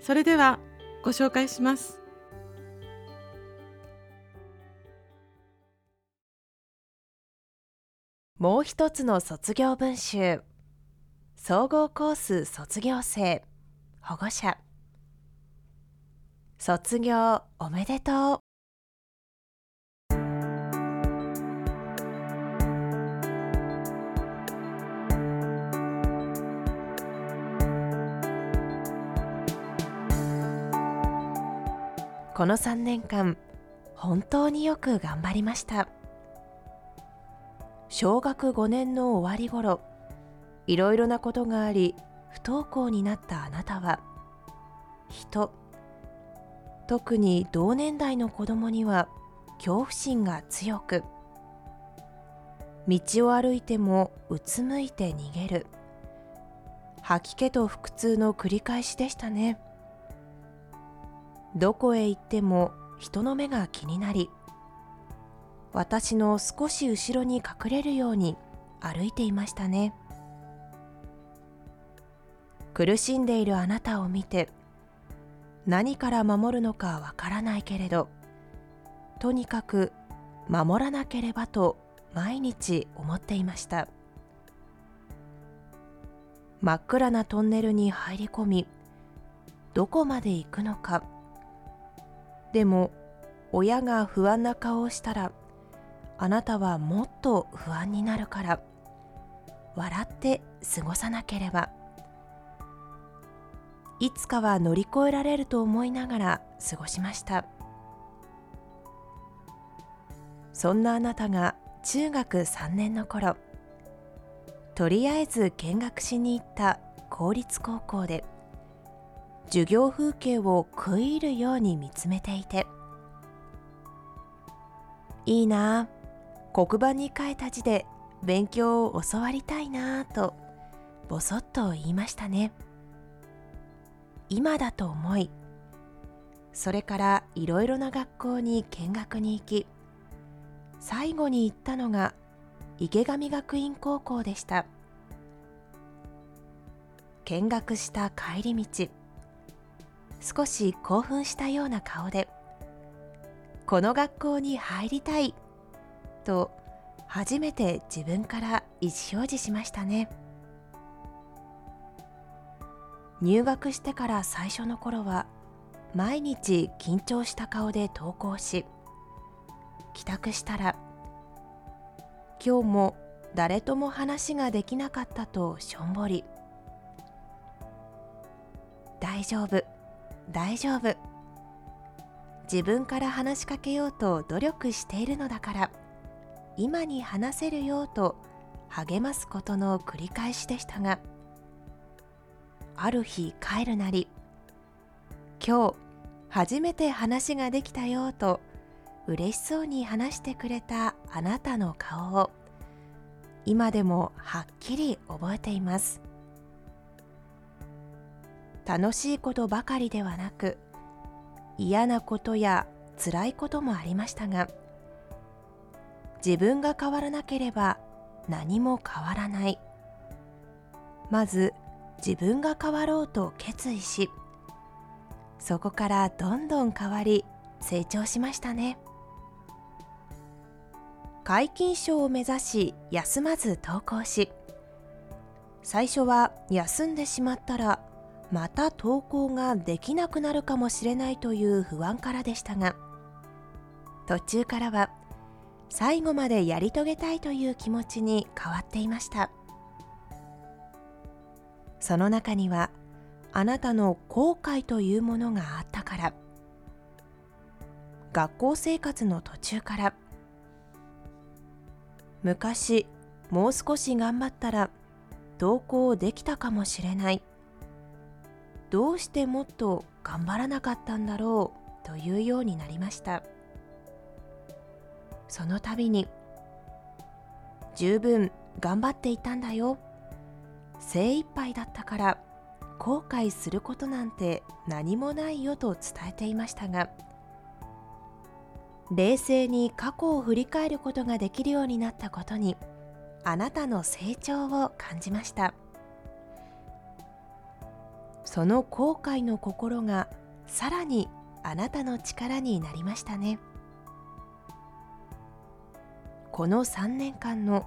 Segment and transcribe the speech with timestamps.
[0.00, 0.58] それでは
[1.04, 2.00] ご紹介します。
[8.38, 10.40] もう一つの卒業文集。
[11.36, 13.44] 総合コース卒業生。
[14.00, 14.56] 保護者。
[16.58, 18.49] 卒業おめでとう。
[32.40, 33.36] この3年間
[33.94, 35.88] 本当によく頑張りました。
[37.90, 39.82] 小学5年の終わり頃
[40.66, 41.94] いろいろなことがあり
[42.30, 44.00] 不登校になったあなたは
[45.10, 45.52] 人
[46.86, 49.06] 特に同年代の子供には
[49.58, 51.04] 恐怖心が強く
[52.88, 55.66] 道を歩いてもうつむいて逃げる。
[57.02, 59.60] 吐き気と腹痛の繰り返しでしたね。
[61.56, 64.30] どこへ行っても人の目が気になり
[65.72, 68.36] 私の少し後ろに隠れるように
[68.80, 69.94] 歩いていましたね。
[72.72, 74.48] 苦しんでいるあなたを見て
[75.66, 78.08] 何から守るのかわからないけれど
[79.18, 79.92] とにかく
[80.48, 81.76] 守らなければと
[82.14, 83.86] 毎日思っていました。
[86.62, 88.66] 真っ暗なトンネルに入り込み
[89.72, 91.02] どこまで行くのか
[92.52, 92.90] でも
[93.52, 95.32] 親が不安な顔をしたら
[96.18, 98.60] あなたはもっと不安になるから
[99.76, 100.42] 笑って
[100.74, 101.70] 過ごさなければ。
[104.00, 107.44] いつかは乗り越えられると思いながら過ごしました。
[110.54, 111.54] そんなあなたが
[111.84, 113.36] 中学3年の頃
[114.74, 118.24] とりあえず見学しに行った公立高校で
[119.50, 122.66] 授業風景を食い入るように見つめていて。
[125.26, 125.88] いいな
[126.52, 127.84] 黒板に書いた字で
[128.22, 130.34] 勉強を教わりたいなと
[131.08, 132.52] ぼそっと言いましたね。
[134.28, 135.30] 今だと思い
[136.52, 139.66] それからいろいろな学校に見学に行き
[140.78, 142.14] 最後に行ったのが
[142.78, 144.64] 池上学院高校でした。
[147.24, 148.99] 見学した帰り道。
[150.20, 152.28] 少し興奮したような顔で
[153.66, 155.34] 「この学校に入りたい」
[156.24, 156.50] と
[157.06, 160.08] 初めて自分から意思表示しましたね。
[163.20, 165.26] 入学してから最初の頃は
[165.94, 168.64] 毎日緊張した顔で登校し
[169.92, 170.76] 帰宅したら
[172.44, 172.96] 今日も
[173.34, 176.24] 誰とも話ができなかったとしょんぼり
[179.00, 179.79] 大丈夫。
[180.30, 181.10] 大丈夫。
[182.50, 185.70] 自分から話しかけようと努力しているのだから
[186.56, 188.16] 今に話せるようと
[188.68, 190.98] 励ますことの繰り返しでしたが
[192.74, 194.08] ある日帰るなり
[195.46, 195.74] 今日
[196.28, 198.40] 初めて話ができたよと
[199.06, 202.30] 嬉しそうに話してくれたあなたの顔を
[203.46, 206.00] 今でもはっきり覚えています。
[208.66, 210.58] 楽しいことばかりではなく
[211.58, 212.66] 嫌なことや
[213.02, 214.48] 辛いこともありましたが
[216.24, 217.78] 自分が変わらなければ
[218.28, 219.58] 何も変わらない。
[221.10, 221.52] まず
[221.98, 224.08] 自分が変わろうと決意し
[225.38, 227.24] そこからどんどん変わり
[227.60, 228.78] 成長しましたね。
[231.24, 234.30] 皆勤賞を目指し休まず登校し
[235.62, 237.80] 最初は休んでしまったら
[238.30, 242.76] また登校ができなくなるかもしれないという不安からでしたが
[244.06, 244.90] 途中からは
[245.68, 249.30] 最後までやり遂げたいという気持ちに変わっていました。
[251.80, 252.70] その中には
[253.32, 256.12] あなたの後悔というものがあったから
[258.12, 259.94] 学校生活の途中から
[262.22, 262.86] 昔
[263.30, 264.70] もう少し頑張ったら
[265.40, 267.22] 登校できたかもしれない。
[268.70, 271.52] どうしてもっと頑張らなかったんだろ
[271.84, 273.22] うというようになりました。
[275.30, 276.08] その度に
[277.76, 279.78] 十分頑張っていたんだよ
[280.80, 282.18] 精一杯だったから
[282.78, 286.90] 後悔することなんて何もないよと伝えていましたが
[288.90, 292.56] 冷静に過去を振り返ることができるようになったことに
[293.22, 295.52] あなたの成長を感じました。
[298.30, 300.08] その後悔の心が
[300.46, 301.08] さらに
[301.42, 303.40] あなたの力になりましたね。
[306.30, 307.66] この3年間の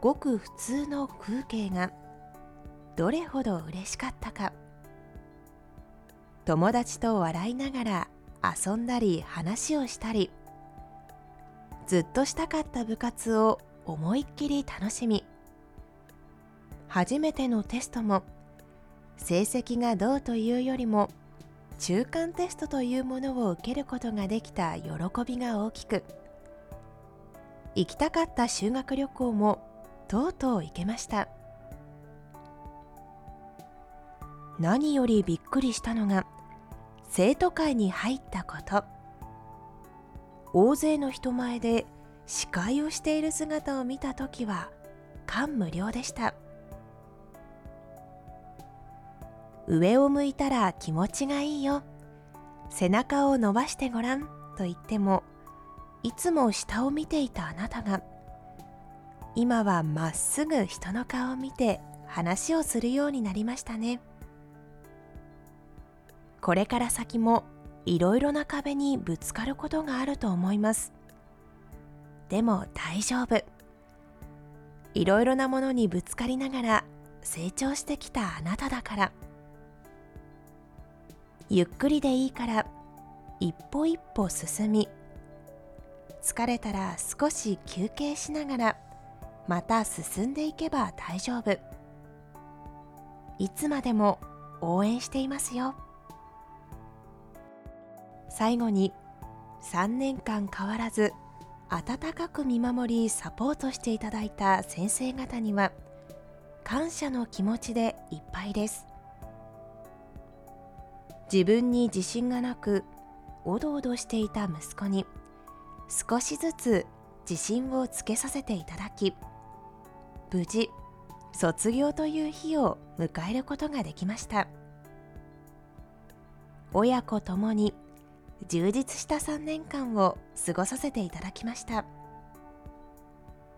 [0.00, 1.90] ごく普通の風景が
[2.94, 4.52] どれほど嬉しかったか。
[6.44, 8.08] 友達と笑いながら
[8.64, 10.30] 遊んだり話をしたり
[11.88, 15.24] ずっとしたかった部活を思いっきり楽しみ
[16.86, 18.22] 初めてのテストも
[19.22, 21.08] 成績がどうというよりも
[21.78, 24.90] 中間テストというものを受けることができた喜
[25.24, 26.04] びが大きく
[27.74, 29.60] 行きたかった修学旅行も
[30.08, 31.28] とうとう行けました。
[34.58, 36.26] 何よりびっくりしたのが
[37.08, 38.84] 生徒会に入ったこと。
[40.52, 41.86] 大勢の人前で
[42.26, 44.68] 司会をしている姿を見た時は
[45.26, 46.34] 感無量でした。
[49.72, 51.84] 上を向いたら気持ちがいいよ。
[52.70, 54.22] 背中を伸ばしてごらん。
[54.56, 55.22] と言っても
[56.02, 58.02] いつも下を見ていたあなたが
[59.34, 64.00] 今はまっすぐ人の顔を見て話をするようになりましたね。
[66.42, 67.44] これから先も
[67.86, 70.92] いろいろな壁にぶつかることがあると思います。
[72.28, 73.42] でも大丈夫。
[74.94, 76.84] いろいろなものにぶつかりながら
[77.22, 79.12] 成長してきたあなただから。
[81.52, 82.66] ゆっくりでいいから
[83.40, 84.88] 一歩一歩進み
[86.22, 88.76] 疲れたら少し休憩しながら
[89.48, 91.58] また進んでいけば大丈夫。
[93.40, 94.20] いつまでも
[94.60, 95.74] 応援していますよ。
[98.28, 98.92] 最後に
[99.72, 101.12] 3年間変わらず
[101.68, 105.72] 温かく見守りサポートしていただいた先生方には
[106.62, 108.89] 感謝の気持ちでいっぱいです。
[111.32, 112.84] 自分に自信がなく
[113.44, 115.06] おどおどしていた息子に
[115.88, 116.86] 少しずつ
[117.28, 119.14] 自信をつけさせていただき
[120.32, 120.70] 無事
[121.32, 124.48] 卒業という日を迎えることができました。
[126.72, 127.74] 親子ともに
[128.48, 131.84] 充実した3年間を過ごさせていただきました。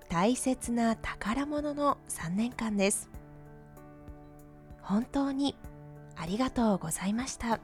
[0.09, 3.11] 大切な宝物の3年間です。
[4.83, 5.57] 本当に
[6.17, 7.61] ありがとうございました。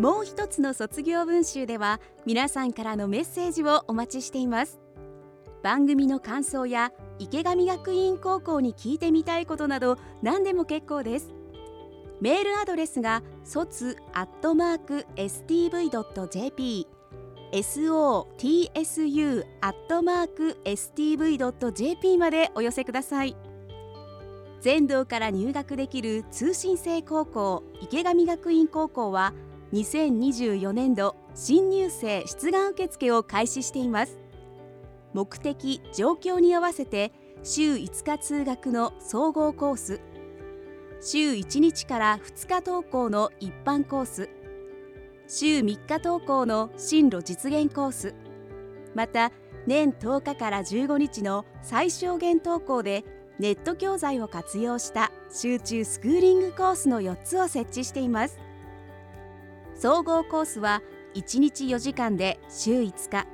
[0.00, 4.80] もう一つの卒業文集では皆さんからのメッセージをお待ちしています。
[5.62, 11.34] 番組の感想や池上学院高校に聞いてみたいことなど何でも結構です。
[12.18, 16.86] メールアドレスが卒アットマーク stv.jp
[17.52, 23.36] sotsu アットマーク stv.jp までお寄せください。
[24.62, 29.34] 全道から入学できる通信制高校池上学院高校は
[29.72, 34.18] 2024年度新入生出願受付を開始しています。
[35.12, 37.12] 目的・状況に合わせて
[37.42, 40.00] 週5日通学の総合コース
[41.00, 44.28] 週1日から2日登校の一般コース
[45.26, 48.14] 週3日登校の進路実現コース
[48.94, 49.32] また
[49.66, 53.04] 年10日から15日の最小限登校で
[53.38, 58.38] ネット教材を活用した集中スクーリングコースの4つを設置しています。
[59.80, 60.82] 総合コースは
[61.14, 63.26] 1日4時間で週5日。